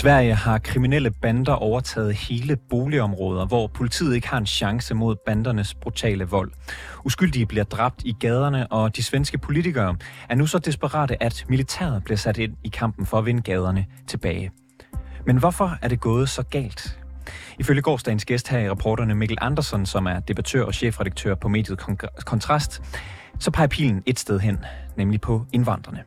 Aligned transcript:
Sverige 0.00 0.34
har 0.34 0.58
kriminelle 0.58 1.10
bander 1.10 1.52
overtaget 1.52 2.14
hele 2.14 2.56
boligområder, 2.56 3.46
hvor 3.46 3.66
politiet 3.66 4.14
ikke 4.14 4.28
har 4.28 4.38
en 4.38 4.46
chance 4.46 4.94
mod 4.94 5.16
bandernes 5.26 5.74
brutale 5.74 6.24
vold. 6.24 6.52
Uskyldige 7.04 7.46
bliver 7.46 7.64
dræbt 7.64 8.02
i 8.04 8.16
gaderne, 8.20 8.66
og 8.66 8.96
de 8.96 9.02
svenske 9.02 9.38
politikere 9.38 9.96
er 10.28 10.34
nu 10.34 10.46
så 10.46 10.58
desperate, 10.58 11.22
at 11.22 11.44
militæret 11.48 12.04
bliver 12.04 12.16
sat 12.16 12.38
ind 12.38 12.56
i 12.64 12.68
kampen 12.68 13.06
for 13.06 13.18
at 13.18 13.26
vinde 13.26 13.42
gaderne 13.42 13.86
tilbage. 14.06 14.50
Men 15.26 15.36
hvorfor 15.36 15.78
er 15.82 15.88
det 15.88 16.00
gået 16.00 16.28
så 16.28 16.42
galt? 16.42 16.98
Ifølge 17.58 17.82
gårdsdagens 17.82 18.24
gæst 18.24 18.48
her 18.48 18.58
i 18.58 18.70
reporterne 18.70 19.14
Mikkel 19.14 19.38
Andersen, 19.40 19.86
som 19.86 20.06
er 20.06 20.20
debattør 20.20 20.64
og 20.64 20.74
chefredaktør 20.74 21.34
på 21.34 21.48
mediet 21.48 21.78
Kontrast, 22.26 22.82
så 23.38 23.50
peger 23.50 23.68
pilen 23.68 24.02
et 24.06 24.18
sted 24.18 24.40
hen, 24.40 24.58
nemlig 24.96 25.20
på 25.20 25.46
indvandrerne. 25.52 26.02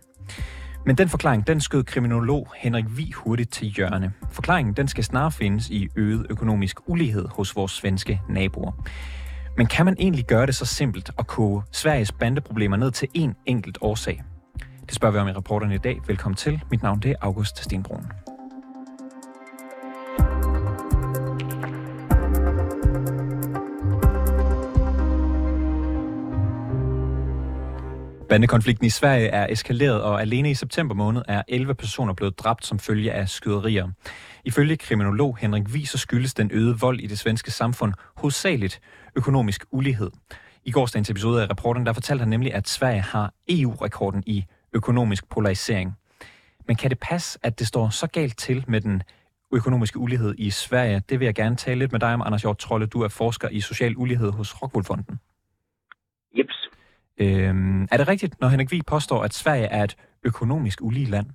Men 0.86 0.98
den 0.98 1.10
forklaring, 1.10 1.48
den 1.48 1.62
skød 1.62 1.84
kriminolog 1.84 2.48
Henrik 2.56 2.86
Vi 2.98 3.12
hurtigt 3.16 3.52
til 3.52 3.68
hjørne. 3.68 4.14
Forklaringen, 4.32 4.74
den 4.74 4.88
skal 4.88 5.04
snart 5.04 5.34
findes 5.34 5.70
i 5.70 5.88
øget 5.96 6.26
økonomisk 6.30 6.78
ulighed 6.86 7.28
hos 7.28 7.56
vores 7.56 7.72
svenske 7.72 8.22
naboer. 8.30 8.72
Men 9.58 9.68
kan 9.68 9.86
man 9.86 9.96
egentlig 10.00 10.26
gøre 10.26 10.46
det 10.46 10.56
så 10.56 10.66
simpelt 10.66 11.12
at 11.20 11.28
koge 11.28 11.64
Sveriges 11.72 12.12
bandeproblemer 12.12 12.78
ned 12.78 12.92
til 12.92 13.08
én 13.18 13.44
enkelt 13.46 13.78
årsag? 13.82 14.24
Det 14.86 14.96
spørger 14.96 15.14
vi 15.14 15.20
om 15.20 15.28
i 15.28 15.32
rapporterne 15.32 15.76
i 15.76 15.78
dag. 15.78 16.00
Velkommen 16.08 16.36
til. 16.36 16.64
Mit 16.72 16.84
navn 16.84 17.00
det 17.00 17.12
er 17.12 17.16
August 17.22 17.64
Stenbrun. 17.64 18.33
Bandekonflikten 28.34 28.86
i 28.86 28.90
Sverige 28.90 29.28
er 29.28 29.48
eskaleret, 29.50 30.02
og 30.02 30.22
alene 30.22 30.52
i 30.52 30.54
september 30.54 30.96
måned 30.96 31.22
er 31.28 31.42
11 31.48 31.76
personer 31.76 32.14
blevet 32.14 32.40
dræbt 32.40 32.66
som 32.66 32.80
følge 32.80 33.12
af 33.12 33.30
skyderier. 33.30 33.88
Ifølge 34.46 34.78
kriminolog 34.78 35.38
Henrik 35.38 35.64
Wieser 35.68 35.98
skyldes 35.98 36.34
den 36.34 36.50
øgede 36.54 36.80
vold 36.80 37.00
i 37.00 37.08
det 37.08 37.20
svenske 37.20 37.52
samfund 37.52 37.94
hovedsageligt 38.18 38.82
økonomisk 39.16 39.66
ulighed. 39.72 40.12
I 40.64 40.72
gårsdagens 40.72 41.10
episode 41.10 41.44
af 41.44 41.50
rapporten, 41.50 41.86
der 41.86 41.94
fortalte 41.94 42.22
han 42.22 42.30
nemlig, 42.30 42.54
at 42.54 42.70
Sverige 42.70 43.02
har 43.02 43.34
EU-rekorden 43.50 44.24
i 44.26 44.46
økonomisk 44.74 45.30
polarisering. 45.30 45.94
Men 46.68 46.76
kan 46.76 46.90
det 46.90 47.00
passe, 47.00 47.40
at 47.44 47.60
det 47.60 47.68
står 47.68 47.90
så 47.90 48.08
galt 48.08 48.38
til 48.38 48.66
med 48.68 48.82
den 48.82 49.04
økonomiske 49.54 50.00
ulighed 50.00 50.36
i 50.38 50.50
Sverige? 50.50 51.02
Det 51.10 51.20
vil 51.20 51.26
jeg 51.26 51.36
gerne 51.36 51.56
tale 51.56 51.80
lidt 51.80 51.92
med 51.92 52.00
dig 52.00 52.14
om, 52.14 52.22
Anders 52.22 52.42
Hjort 52.42 52.58
Trolle. 52.58 52.86
Du 52.86 53.02
er 53.02 53.08
forsker 53.08 53.50
i 53.50 53.60
social 53.60 53.98
ulighed 53.98 54.32
hos 54.32 54.62
Rockwool-fonden. 54.62 55.20
Jeps. 56.38 56.63
Øhm, 57.22 57.84
er 57.92 57.98
det 57.98 58.08
rigtigt, 58.08 58.42
når 58.42 58.48
Henrik 58.48 58.72
Vig 58.72 58.86
påstår, 58.88 59.24
at 59.24 59.34
Sverige 59.34 59.66
er 59.66 59.84
et 59.84 59.96
økonomisk 60.24 60.82
ulige 60.82 61.06
land? 61.06 61.26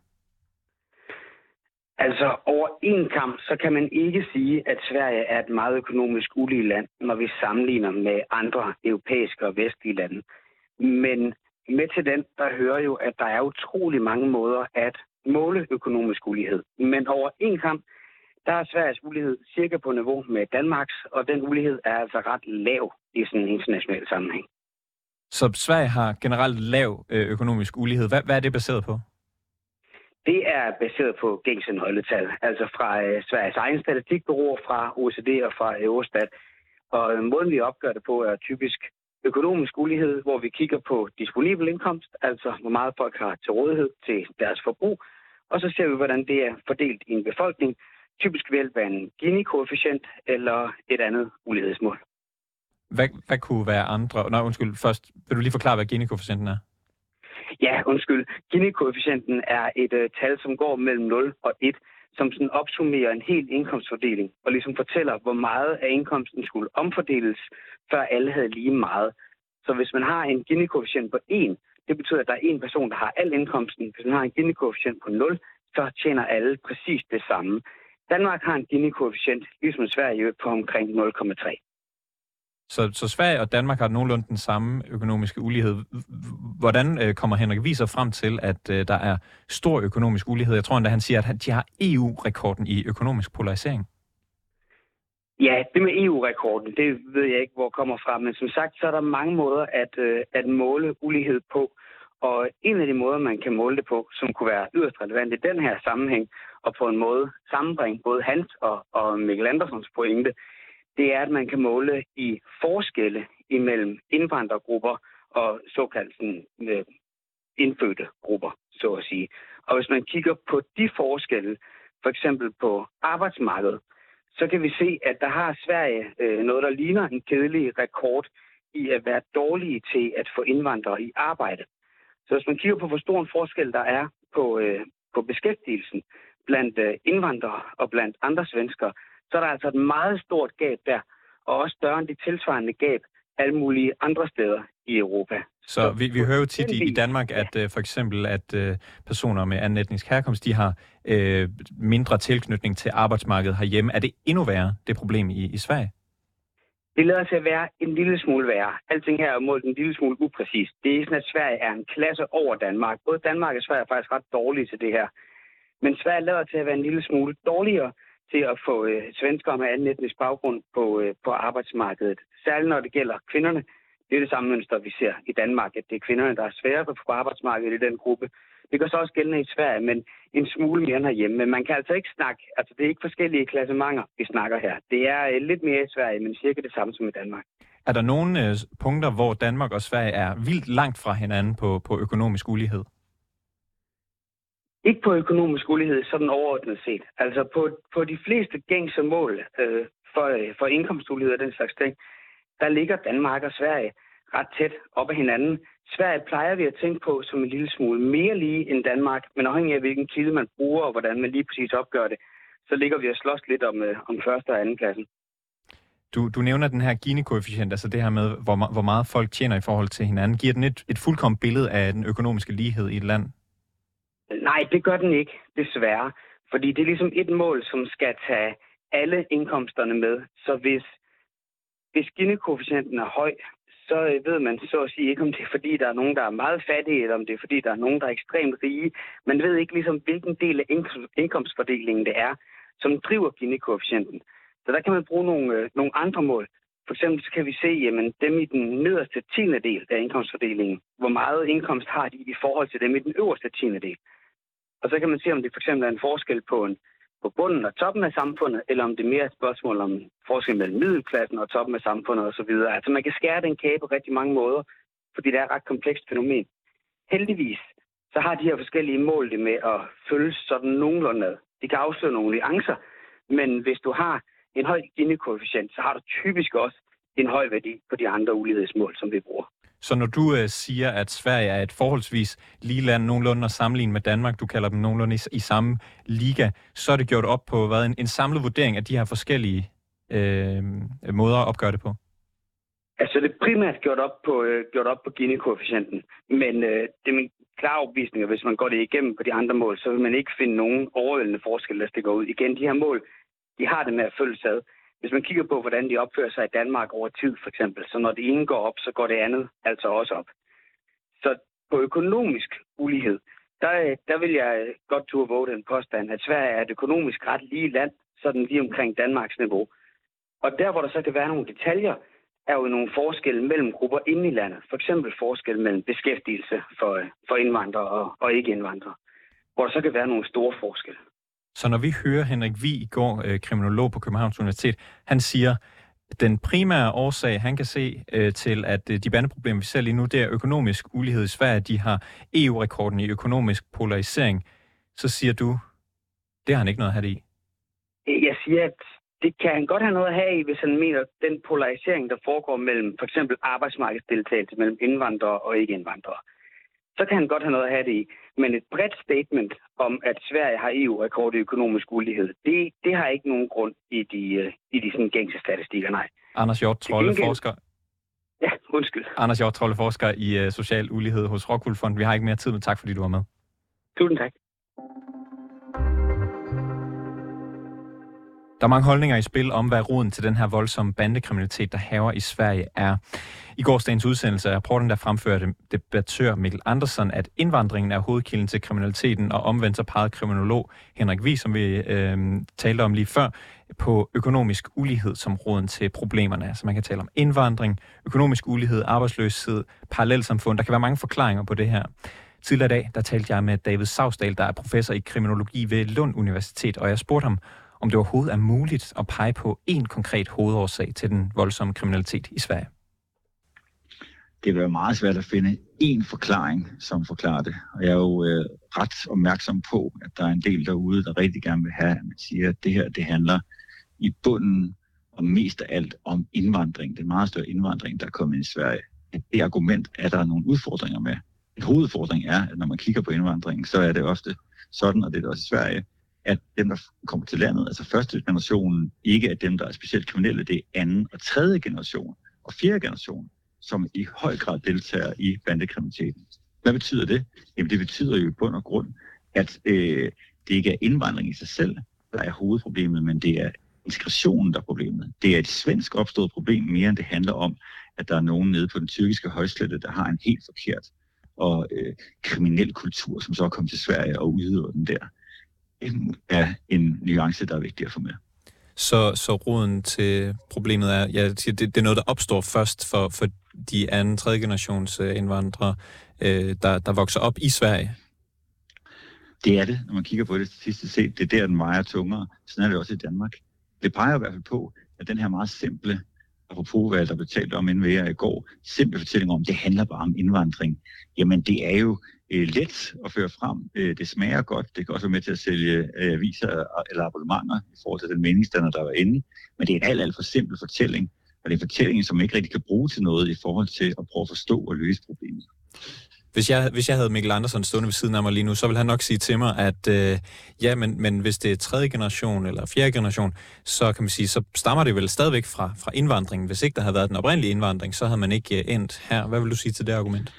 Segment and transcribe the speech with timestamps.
[1.99, 6.31] Altså over en kamp, så kan man ikke sige, at Sverige er et meget økonomisk
[6.37, 10.23] ulige land, når vi sammenligner med andre europæiske og vestlige lande.
[10.79, 11.35] Men
[11.69, 16.27] med til den, der hører jo, at der er utrolig mange måder at måle økonomisk
[16.27, 16.63] ulighed.
[16.79, 17.85] Men over en kamp,
[18.47, 22.47] der er Sveriges ulighed cirka på niveau med Danmarks, og den ulighed er altså ret
[22.47, 24.47] lav i sådan en international sammenhæng.
[25.31, 28.09] Så Sverige har generelt lav øh, økonomisk ulighed.
[28.09, 28.99] Hvad, hvad er det baseret på?
[30.27, 35.53] Det er baseret på gængse nøgletal, altså fra øh, Sveriges egen statistikbureau, fra OECD og
[35.59, 36.29] fra Eurostat.
[36.93, 38.79] Og øh, måden vi opgør det på er typisk
[39.25, 43.91] økonomisk ulighed, hvor vi kigger på disponibel indkomst, altså hvor meget folk har til rådighed
[44.07, 45.03] til deres forbrug,
[45.51, 47.77] og så ser vi, hvordan det er fordelt i en befolkning,
[48.21, 51.99] typisk ved hjælp af en Gini-koefficient eller et andet ulighedsmål.
[52.91, 54.31] Hvad, hvad kunne være andre...
[54.31, 54.73] Nej, undskyld.
[54.87, 56.59] Først, vil du lige forklare, hvad Gini-koefficienten er?
[57.63, 58.27] Ja, undskyld.
[58.51, 61.77] Gini-koefficienten er et uh, tal, som går mellem 0 og 1,
[62.17, 67.39] som sådan opsummerer en hel indkomstfordeling, og ligesom fortæller, hvor meget af indkomsten skulle omfordeles,
[67.91, 69.13] før alle havde lige meget.
[69.67, 71.57] Så hvis man har en Gini-koefficient på 1,
[71.89, 73.93] det betyder, at der er en person, der har al indkomsten.
[73.95, 75.39] Hvis man har en Gini-koefficient på 0,
[75.75, 77.61] så tjener alle præcis det samme.
[78.11, 81.68] Danmark har en Gini-koefficient, ligesom Sverige, på omkring 0,3.
[82.69, 85.77] Så, så Sverige og Danmark har nogenlunde den samme økonomiske ulighed.
[86.59, 89.17] Hvordan øh, kommer Henrik Viser frem til, at øh, der er
[89.49, 90.55] stor økonomisk ulighed?
[90.55, 93.87] Jeg tror endda, han siger, at de har EU-rekorden i økonomisk polarisering.
[95.41, 98.19] Ja, det med EU-rekorden, det ved jeg ikke, hvor kommer fra.
[98.19, 101.71] Men som sagt, så er der mange måder at, øh, at måle ulighed på.
[102.21, 105.33] Og en af de måder, man kan måle det på, som kunne være yderst relevant
[105.33, 106.29] i den her sammenhæng,
[106.63, 110.33] og på en måde sammenbringe både hans og, og Mikkel Andersons pointe,
[110.99, 114.97] det er, at man kan måle i forskelle imellem indvandrergrupper
[115.31, 116.85] og såkaldt sådan, øh,
[117.57, 119.29] indfødte grupper, så at sige.
[119.67, 121.57] Og hvis man kigger på de forskelle,
[122.03, 123.81] for eksempel på arbejdsmarkedet,
[124.33, 128.27] så kan vi se, at der har Sverige øh, noget, der ligner en kedelig rekord
[128.75, 131.65] i at være dårlige til at få indvandrere i arbejde.
[132.27, 136.03] Så hvis man kigger på, hvor stor en forskel der er på, øh, på beskæftigelsen
[136.47, 138.93] blandt øh, indvandrere og blandt andre svenskere,
[139.31, 141.01] så er der altså et meget stort gab der,
[141.47, 143.01] og også større end det tilsvarende gab
[143.39, 145.43] alle mulige andre steder i Europa.
[145.67, 148.77] Så vi, vi hører jo tit i, i Danmark, at uh, for eksempel, at uh,
[149.07, 150.71] personer med anden etnisk herkomst, de har
[151.13, 151.45] uh,
[151.79, 153.93] mindre tilknytning til arbejdsmarkedet herhjemme.
[153.95, 155.91] Er det endnu værre, det problem i, i Sverige?
[156.97, 158.73] Det lader sig at være en lille smule værre.
[158.91, 160.69] Alting her er målt en lille smule upræcis.
[160.85, 162.99] Det er sådan, at Sverige er en klasse over Danmark.
[163.07, 165.07] Både Danmark og Sverige er faktisk ret dårlige til det her.
[165.83, 167.93] Men Sverige lader til at være en lille smule dårligere,
[168.33, 172.19] til at få øh, svenskere med anden etnisk baggrund på, øh, på arbejdsmarkedet.
[172.45, 173.63] Særligt når det gælder kvinderne.
[174.09, 176.59] Det er det samme mønster, vi ser i Danmark, at det er kvinderne, der er
[176.61, 178.29] svære på arbejdsmarkedet i den gruppe.
[178.71, 181.37] Det gør så også gældende i Sverige, men en smule mere herhjemme.
[181.37, 184.75] Men man kan altså ikke snakke, altså det er ikke forskellige klassementer, vi snakker her.
[184.91, 187.45] Det er øh, lidt mere i Sverige, men cirka det samme som i Danmark.
[187.87, 191.79] Er der nogle øh, punkter, hvor Danmark og Sverige er vildt langt fra hinanden på,
[191.79, 192.85] på økonomisk ulighed?
[194.85, 197.03] Ikke på økonomisk ulighed, sådan overordnet set.
[197.19, 201.75] Altså på, på de fleste gængse mål øh, for, øh, for indkomstulighed og den slags
[201.75, 201.97] ting,
[202.61, 203.93] der ligger Danmark og Sverige
[204.35, 205.59] ret tæt op ad hinanden.
[205.97, 209.47] Sverige plejer vi at tænke på som en lille smule mere lige end Danmark, men
[209.47, 212.19] afhængig af hvilken kilde man bruger og hvordan man lige præcis opgør det,
[212.69, 215.07] så ligger vi og slås lidt om, øh, om første og anden pladsen.
[216.15, 219.57] Du, du nævner den her Gini-koefficient, altså det her med, hvor, hvor meget folk tjener
[219.57, 220.39] i forhold til hinanden.
[220.39, 223.25] Giver den et, et fuldkommen billede af den økonomiske lighed i et land?
[224.59, 226.13] Nej, det gør den ikke, desværre.
[226.51, 228.55] Fordi det er ligesom et mål, som skal tage
[228.93, 230.23] alle indkomsterne med.
[230.47, 230.85] Så hvis,
[231.93, 233.35] hvis Gini-koefficienten er høj,
[233.89, 236.17] så øh, ved man så at sige ikke, om det er fordi, der er nogen,
[236.17, 238.57] der er meget fattige, eller om det er fordi, der er nogen, der er ekstremt
[238.63, 238.93] rige.
[239.27, 240.67] Man ved ikke ligesom, hvilken del af
[241.17, 242.35] indkomstfordelingen det er,
[242.81, 244.21] som driver Gini-koefficienten.
[244.67, 246.47] Så der kan man bruge nogle, øh, nogle andre mål.
[246.87, 250.81] For eksempel så kan vi se, jamen dem i den nederste tiende del af indkomstfordelingen,
[250.99, 253.97] hvor meget indkomst har de i forhold til dem i den øverste tiende del.
[254.83, 256.77] Og så kan man se, om det for eksempel er en forskel på, en,
[257.23, 259.93] på bunden og toppen af samfundet, eller om det er mere et spørgsmål om
[260.27, 262.51] forskel mellem middelklassen og toppen af samfundet osv.
[262.77, 264.63] Altså man kan skære den kage på rigtig mange måder,
[265.15, 266.47] fordi det er et ret komplekst fænomen.
[267.11, 267.59] Heldigvis
[268.13, 271.37] så har de her forskellige mål det med at følge sådan nogenlunde ad.
[271.63, 272.77] De kan afsløre nogle nuancer,
[273.29, 274.23] men hvis du har
[274.55, 276.79] en høj Gini-koefficient, så har du typisk også
[277.17, 279.47] en høj værdi på de andre ulighedsmål, som vi bruger.
[279.81, 283.93] Så når du øh, siger, at Sverige er et forholdsvis lige land, nogenlunde at sammenligne
[283.93, 287.45] med Danmark, du kalder dem nogenlunde i, i samme liga, så er det gjort op
[287.47, 289.71] på hvad, en, en samlet vurdering af de her forskellige
[290.13, 290.63] øh,
[291.13, 291.95] måder at opgøre det på?
[292.99, 297.11] Altså det er primært gjort op på, øh, gjort op på Gini-koefficienten, men øh, det
[297.11, 299.91] er min klare opvisning, at hvis man går det igennem på de andre mål, så
[299.91, 302.25] vil man ikke finde nogen overvældende forskel, der stikker ud.
[302.25, 302.99] Igen, de her mål,
[303.59, 304.55] de har det med at følge sig
[305.01, 307.99] hvis man kigger på, hvordan de opfører sig i Danmark over tid, for eksempel, så
[307.99, 310.27] når det ene går op, så går det andet altså også op.
[311.23, 311.37] Så
[311.71, 313.19] på økonomisk ulighed,
[313.61, 317.43] der, der vil jeg godt turde våge den påstand, at Sverige er et økonomisk ret
[317.43, 317.91] lige land,
[318.23, 319.69] sådan lige omkring Danmarks niveau.
[320.43, 321.95] Og der, hvor der så kan være nogle detaljer,
[322.47, 324.63] er jo nogle forskelle mellem grupper inde i landet.
[324.69, 328.95] For eksempel forskel mellem beskæftigelse for, for indvandrere og, og ikke-indvandrere,
[329.55, 330.99] hvor der så kan være nogle store forskelle.
[331.55, 335.55] Så når vi hører Henrik Vi i går, øh, kriminolog på Københavns Universitet, han siger,
[336.21, 339.97] den primære årsag, han kan se øh, til, at øh, de bandeproblemer, vi ser lige
[339.97, 341.61] nu, det er økonomisk ulighed i Sverige.
[341.61, 342.03] De har
[342.35, 344.45] EU-rekorden i økonomisk polarisering.
[344.97, 345.59] Så siger du,
[346.47, 347.23] det har han ikke noget at have det i.
[348.07, 348.81] Jeg siger, at
[349.23, 352.11] det kan han godt have noget at have i, hvis han mener, at den polarisering,
[352.11, 356.21] der foregår mellem for eksempel arbejdsmarkedsdeltagelse mellem indvandrere og ikke-indvandrere
[356.99, 358.03] så kan han godt have noget at have det i.
[358.43, 359.53] Men et bredt statement
[359.87, 364.01] om, at Sverige har EU-rekord i økonomisk ulighed, det, det har ikke nogen grund i
[364.13, 366.09] de, øh, i de sådan, gængse statistikker, nej.
[366.35, 367.53] Anders Hjort, Trolle, forsker.
[368.41, 369.05] Ja, undskyld.
[369.17, 371.97] Anders Hjort, Trolle, forsker i uh, social ulighed hos Rockwool Fond.
[371.97, 373.23] Vi har ikke mere tid, men tak fordi du var med.
[373.99, 374.33] Tusind tak.
[378.61, 381.79] Der er mange holdninger i spil om, hvad roden til den her voldsomme bandekriminalitet, der
[381.79, 382.97] haver i Sverige, er.
[383.57, 388.61] I gårsdagens udsendelse af rapporten, der fremførte debattør Mikkel Andersen, at indvandringen er hovedkilden til
[388.61, 392.19] kriminaliteten, og omvendt så pegede kriminolog Henrik Vi, som vi øh,
[392.57, 393.31] talte om lige før,
[393.79, 396.53] på økonomisk ulighed som roden til problemerne.
[396.55, 400.59] Så man kan tale om indvandring, økonomisk ulighed, arbejdsløshed, parallelsamfund.
[400.59, 401.83] Der kan være mange forklaringer på det her.
[402.43, 405.85] Tidligere i dag, der talte jeg med David Savsdal, der er professor i kriminologi ved
[405.85, 407.39] Lund Universitet, og jeg spurgte ham,
[407.81, 412.29] om det overhovedet er muligt at pege på en konkret hovedårsag til den voldsomme kriminalitet
[412.33, 412.67] i Sverige.
[414.45, 417.55] Det vil være meget svært at finde én forklaring, som forklarer det.
[417.75, 418.45] Og jeg er jo øh,
[418.79, 422.05] ret opmærksom på, at der er en del derude, der rigtig gerne vil have, at
[422.05, 423.41] man siger, at det her det handler
[423.99, 424.77] i bunden
[425.13, 426.97] og mest af alt om indvandring.
[426.97, 428.81] Det er meget større indvandring, der er kommet i Sverige.
[429.33, 431.17] Det argument er der nogle udfordringer med.
[431.57, 434.35] En hovedudfordring er, at når man kigger på indvandringen, så er det ofte
[434.73, 435.85] sådan, og det er det også i Sverige,
[436.29, 440.07] at dem, der kommer til landet, altså første generation, ikke er dem, der er specielt
[440.07, 443.31] kriminelle, det er anden og tredje generation og fjerde generation,
[443.61, 446.27] som i høj grad deltager i bandekriminaliteten.
[446.63, 447.25] Hvad betyder det?
[447.57, 448.89] Jamen det betyder jo i bund og grund,
[449.35, 450.11] at øh,
[450.49, 451.77] det ikke er indvandring i sig selv,
[452.13, 453.51] der er hovedproblemet, men det er
[453.85, 455.13] integrationen, der er problemet.
[455.23, 457.57] Det er et svensk opstået problem mere, end det handler om,
[457.99, 460.87] at der er nogen nede på den tyrkiske højslette, der har en helt forkert
[461.37, 464.99] og øh, kriminel kultur, som så er kommet til Sverige og udøver den der
[466.29, 468.13] er en nuance, der er vigtig at få med.
[468.77, 473.09] Så, så roden til problemet er, ja, det, det er noget, der opstår først for,
[473.09, 473.27] for
[473.71, 475.75] de anden, tredje generations øh, indvandrere,
[476.21, 477.95] øh, der, der vokser op i Sverige?
[479.45, 481.19] Det er det, når man kigger på det sidste set.
[481.19, 482.27] Det er der, den vejer tungere.
[482.47, 483.33] Sådan er det også i Danmark.
[483.83, 486.01] Det peger i hvert fald på, at den her meget simple,
[486.51, 489.55] apropos hvad der blev talt om inden ved jer i går, simple fortælling om, det
[489.55, 490.79] handler bare om indvandring.
[491.19, 491.99] Jamen det er jo
[492.31, 493.59] øh, let at føre frem.
[493.75, 494.67] Øh, det smager godt.
[494.77, 498.01] Det kan også være med til at sælge øh, aviser øh, eller abonnementer i forhold
[498.01, 499.23] til den meningsstander, der var inde.
[499.59, 501.11] Men det er en alt, alt for simpel fortælling.
[501.45, 503.95] Og det er en fortælling, som ikke rigtig kan bruge til noget i forhold til
[503.99, 505.45] at prøve at forstå og løse problemet.
[506.33, 508.67] Hvis jeg, hvis jeg havde Mikkel Andersen stående ved siden af mig lige nu, så
[508.67, 510.19] vil han nok sige til mig, at øh,
[510.63, 513.33] ja, men, men hvis det er tredje generation eller fjerde generation,
[513.65, 516.47] så kan man sige, så stammer det vel stadigvæk fra, fra indvandringen.
[516.47, 519.27] Hvis ikke der havde været den oprindelige indvandring, så havde man ikke øh, endt her.
[519.27, 520.33] Hvad vil du sige til det argument?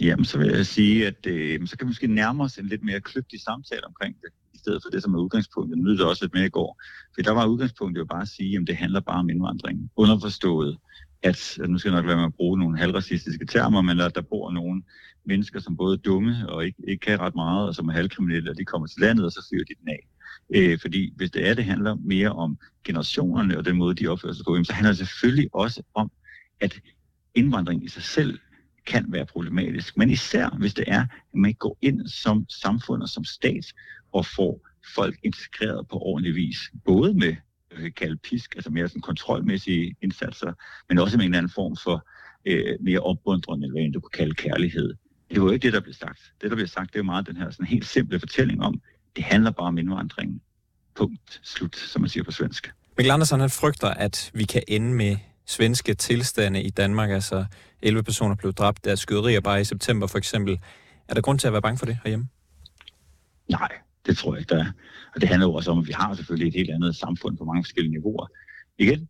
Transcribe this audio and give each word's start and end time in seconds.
Jamen, 0.00 0.24
så 0.24 0.38
vil 0.38 0.46
jeg 0.46 0.66
sige, 0.66 1.06
at 1.06 1.26
øh, 1.26 1.66
så 1.66 1.76
kan 1.76 1.86
vi 1.86 1.88
måske 1.88 2.06
nærme 2.06 2.44
os 2.44 2.58
en 2.58 2.66
lidt 2.66 2.84
mere 2.84 3.00
kløgtig 3.00 3.40
samtale 3.40 3.86
omkring 3.86 4.16
det, 4.20 4.30
i 4.54 4.58
stedet 4.58 4.82
for 4.82 4.90
det, 4.90 5.02
som 5.02 5.14
er 5.14 5.18
udgangspunktet. 5.18 5.78
Nu 5.78 5.90
det 5.90 6.00
også 6.00 6.24
lidt 6.24 6.34
mere 6.34 6.46
i 6.46 6.56
går. 6.58 6.82
For 7.14 7.22
der 7.22 7.30
var 7.30 7.46
udgangspunktet 7.46 8.00
jo 8.00 8.04
bare 8.04 8.22
at 8.22 8.28
sige, 8.28 8.56
at 8.56 8.66
det 8.66 8.76
handler 8.76 9.00
bare 9.00 9.18
om 9.18 9.30
indvandring. 9.30 9.90
Underforstået, 9.96 10.78
at, 11.22 11.58
nu 11.68 11.78
skal 11.78 11.90
jeg 11.90 12.00
nok 12.00 12.06
være 12.06 12.16
med 12.16 12.24
at 12.24 12.34
bruge 12.34 12.58
nogle 12.58 12.78
halvracistiske 12.78 13.46
termer, 13.46 13.82
men 13.82 14.00
at 14.00 14.14
der 14.14 14.20
bor 14.20 14.50
nogle 14.50 14.82
mennesker, 15.24 15.60
som 15.60 15.76
både 15.76 15.94
er 15.94 16.00
dumme 16.00 16.48
og 16.48 16.64
ikke, 16.64 16.78
ikke 16.88 17.00
kan 17.00 17.20
ret 17.20 17.34
meget, 17.34 17.68
og 17.68 17.74
som 17.74 17.88
er 17.88 17.92
halvkriminelle, 17.92 18.50
og 18.50 18.58
de 18.58 18.64
kommer 18.64 18.86
til 18.86 19.00
landet, 19.00 19.24
og 19.24 19.32
så 19.32 19.46
fyrer 19.50 19.64
de 19.64 19.74
den 19.80 19.88
af. 19.88 20.08
Øh, 20.54 20.78
fordi 20.80 21.12
hvis 21.16 21.30
det 21.30 21.48
er, 21.48 21.54
det 21.54 21.64
handler 21.64 21.94
mere 21.94 22.32
om 22.32 22.58
generationerne 22.84 23.58
og 23.58 23.64
den 23.64 23.76
måde, 23.76 23.94
de 23.94 24.08
opfører 24.08 24.32
sig 24.32 24.44
på, 24.44 24.64
så 24.64 24.72
handler 24.72 24.90
det 24.90 24.98
selvfølgelig 24.98 25.48
også 25.52 25.82
om, 25.94 26.10
at 26.60 26.80
indvandring 27.34 27.84
i 27.84 27.88
sig 27.88 28.02
selv 28.02 28.38
kan 28.90 29.04
være 29.08 29.26
problematisk. 29.26 29.96
Men 29.96 30.10
især 30.10 30.48
hvis 30.58 30.74
det 30.74 30.84
er, 30.88 31.00
at 31.00 31.34
man 31.34 31.54
går 31.54 31.78
ind 31.82 32.08
som 32.08 32.46
samfund 32.48 33.02
og 33.02 33.08
som 33.08 33.24
stat 33.24 33.66
og 34.12 34.26
får 34.26 34.68
folk 34.94 35.18
integreret 35.22 35.88
på 35.88 35.98
ordentlig 35.98 36.34
vis. 36.34 36.56
Både 36.84 37.14
med 37.14 37.34
kan 37.76 37.92
kalde 37.92 38.16
pisk, 38.16 38.54
altså 38.54 38.70
mere 38.70 38.88
sådan 38.88 39.00
kontrolmæssige 39.02 39.96
indsatser, 40.02 40.52
men 40.88 40.98
også 40.98 41.16
med 41.16 41.26
en 41.26 41.34
anden 41.34 41.52
form 41.54 41.76
for 41.84 42.06
øh, 42.46 42.76
mere 42.80 43.00
opmuntrende, 43.00 43.66
eller 43.66 43.80
hvad 43.80 43.92
du 43.92 44.00
kunne 44.00 44.10
kalde 44.10 44.34
kærlighed. 44.34 44.94
Det 45.30 45.40
var 45.40 45.46
jo 45.46 45.52
ikke 45.52 45.62
det, 45.62 45.72
der 45.72 45.80
blev 45.80 45.94
sagt. 45.94 46.20
Det, 46.40 46.50
der 46.50 46.56
blev 46.56 46.66
sagt, 46.66 46.92
det 46.92 46.98
er 46.98 47.02
meget 47.02 47.26
den 47.26 47.36
her 47.36 47.50
sådan 47.50 47.66
helt 47.66 47.86
simple 47.86 48.20
fortælling 48.20 48.62
om, 48.62 48.80
det 49.16 49.24
handler 49.24 49.50
bare 49.50 49.66
om 49.66 49.78
indvandringen. 49.78 50.40
Punkt. 50.94 51.40
Slut, 51.42 51.76
som 51.76 52.00
man 52.02 52.08
siger 52.08 52.24
på 52.24 52.30
svensk. 52.30 52.72
Mikkel 52.96 53.10
Andersen 53.10 53.40
han 53.40 53.50
frygter, 53.50 53.88
at 53.88 54.30
vi 54.34 54.44
kan 54.44 54.62
ende 54.68 54.94
med 54.94 55.16
svenske 55.46 55.94
tilstande 55.94 56.62
i 56.62 56.70
Danmark. 56.70 57.10
Altså 57.10 57.44
11 57.82 58.02
personer 58.02 58.34
blev 58.34 58.52
dræbt 58.52 58.86
af 58.86 58.98
skyderier 58.98 59.40
bare 59.40 59.60
i 59.60 59.64
september 59.64 60.06
for 60.06 60.18
eksempel. 60.18 60.58
Er 61.08 61.14
der 61.14 61.20
grund 61.20 61.38
til 61.38 61.46
at 61.46 61.52
være 61.52 61.62
bange 61.62 61.78
for 61.78 61.86
det 61.86 61.98
herhjemme? 62.04 62.28
Nej, 63.48 63.68
det 64.06 64.16
tror 64.16 64.34
jeg 64.34 64.40
ikke, 64.40 64.54
der 64.54 64.64
er. 64.64 64.72
Og 65.14 65.20
det 65.20 65.28
handler 65.28 65.46
jo 65.46 65.54
også 65.54 65.70
om, 65.70 65.78
at 65.78 65.86
vi 65.86 65.92
har 65.92 66.14
selvfølgelig 66.14 66.48
et 66.48 66.54
helt 66.54 66.70
andet 66.70 66.96
samfund 66.96 67.36
på 67.36 67.44
mange 67.44 67.64
forskellige 67.64 67.92
niveauer. 67.92 68.26
Igen, 68.78 69.08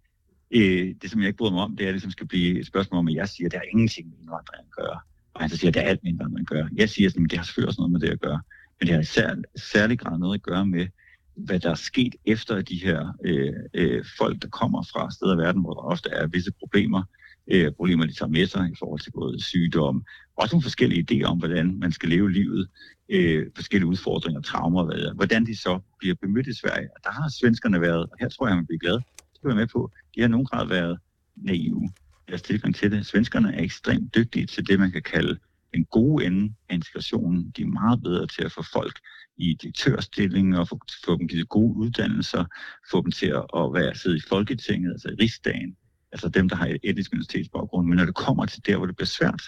øh, 0.50 0.94
det 1.02 1.10
som 1.10 1.20
jeg 1.20 1.26
ikke 1.26 1.36
bryder 1.36 1.52
mig 1.52 1.62
om, 1.62 1.76
det 1.76 1.84
er, 1.84 1.88
at 1.88 1.94
det 1.94 2.02
som 2.02 2.10
skal 2.10 2.26
blive 2.26 2.60
et 2.60 2.66
spørgsmål 2.66 2.98
om, 2.98 3.08
at 3.08 3.14
jeg 3.14 3.28
siger, 3.28 3.48
at 3.48 3.52
der 3.52 3.58
er 3.58 3.68
ingenting 3.72 4.08
med 4.08 4.18
indvandring 4.18 4.64
at 4.68 4.76
gøre. 4.76 5.00
Og 5.34 5.40
han 5.40 5.50
så 5.50 5.56
siger, 5.56 5.70
at 5.70 5.74
det 5.74 5.82
er 5.82 5.88
alt 5.88 6.02
med 6.02 6.10
indvandring 6.10 6.40
at 6.40 6.46
gøre. 6.46 6.68
Jeg 6.76 6.88
siger, 6.88 7.08
at 7.08 7.30
det 7.30 7.38
har 7.38 7.44
selvfølgelig 7.44 7.68
også 7.68 7.80
noget 7.80 7.92
med 7.92 8.00
det 8.00 8.10
at 8.10 8.20
gøre. 8.20 8.40
Men 8.80 8.86
det 8.86 8.94
har 8.94 9.00
især, 9.00 9.34
særlig 9.56 9.98
grad 9.98 10.18
noget 10.18 10.34
at 10.34 10.42
gøre 10.42 10.66
med, 10.66 10.86
hvad 11.34 11.60
der 11.60 11.70
er 11.70 11.74
sket 11.74 12.14
efter 12.26 12.62
de 12.62 12.76
her 12.84 13.16
øh, 13.24 13.52
øh, 13.74 14.04
folk, 14.18 14.42
der 14.42 14.48
kommer 14.48 14.82
fra 14.82 15.10
steder 15.10 15.34
i 15.34 15.38
verden, 15.38 15.60
hvor 15.60 15.74
der 15.74 15.80
ofte 15.80 16.10
er 16.10 16.26
visse 16.26 16.52
problemer, 16.52 17.02
øh, 17.48 17.72
problemer, 17.72 18.06
de 18.06 18.12
tager 18.12 18.30
med 18.30 18.46
sig 18.46 18.70
i 18.72 18.76
forhold 18.78 19.00
til 19.00 19.10
både 19.10 19.42
sygdom, 19.44 20.04
også 20.36 20.54
nogle 20.54 20.62
forskellige 20.62 21.06
idéer 21.10 21.24
om, 21.24 21.38
hvordan 21.38 21.78
man 21.78 21.92
skal 21.92 22.08
leve 22.08 22.32
livet, 22.32 22.68
øh, 23.08 23.46
forskellige 23.54 23.88
udfordringer, 23.88 24.40
traumer, 24.40 24.84
hvad, 24.84 25.14
hvordan 25.14 25.46
de 25.46 25.56
så 25.56 25.80
bliver 25.98 26.14
bemødt 26.14 26.46
i 26.46 26.54
Sverige. 26.54 26.88
Og 26.96 27.04
der 27.04 27.10
har 27.10 27.28
svenskerne 27.40 27.80
været, 27.80 28.02
og 28.02 28.16
her 28.20 28.28
tror 28.28 28.46
jeg, 28.46 28.56
man 28.56 28.66
bliver 28.66 28.78
glad, 28.78 28.94
det 28.94 29.34
skal 29.34 29.48
være 29.48 29.56
med 29.56 29.66
på, 29.66 29.90
de 30.14 30.20
har 30.20 30.28
nogen 30.28 30.46
grad 30.46 30.66
været 30.66 30.98
naive 31.36 31.90
deres 32.28 32.42
tilgang 32.42 32.74
til 32.74 32.90
det. 32.90 33.06
Svenskerne 33.06 33.54
er 33.54 33.62
ekstremt 33.62 34.14
dygtige 34.14 34.46
til 34.46 34.66
det, 34.66 34.80
man 34.80 34.92
kan 34.92 35.02
kalde 35.02 35.38
en 35.74 35.84
god 35.84 36.22
ende 36.22 36.54
af 36.68 36.74
integrationen. 36.74 37.50
De 37.56 37.62
er 37.62 37.66
meget 37.66 38.02
bedre 38.02 38.26
til 38.26 38.44
at 38.44 38.52
få 38.52 38.62
folk 38.72 38.98
i 39.36 39.54
direktørstillinger, 39.62 40.58
og 40.58 40.68
få, 40.68 40.78
få 41.04 41.18
dem 41.18 41.28
givet 41.28 41.48
gode 41.48 41.76
uddannelser, 41.76 42.44
få 42.90 43.02
dem 43.02 43.10
til 43.10 43.26
at, 43.26 43.44
at 43.56 43.72
være 43.74 43.94
sidde 43.94 44.16
i 44.16 44.28
Folketinget, 44.28 44.90
altså 44.92 45.08
i 45.08 45.22
rigsdagen, 45.22 45.76
altså 46.12 46.28
dem, 46.28 46.48
der 46.48 46.56
har 46.56 46.66
et 46.66 46.78
etnisk 46.82 47.12
minoritetsbaggrund. 47.12 47.88
Men 47.88 47.96
når 47.96 48.04
det 48.04 48.14
kommer 48.14 48.46
til 48.46 48.66
der, 48.66 48.76
hvor 48.76 48.86
det 48.86 48.96
bliver 48.96 49.06
svært, 49.06 49.42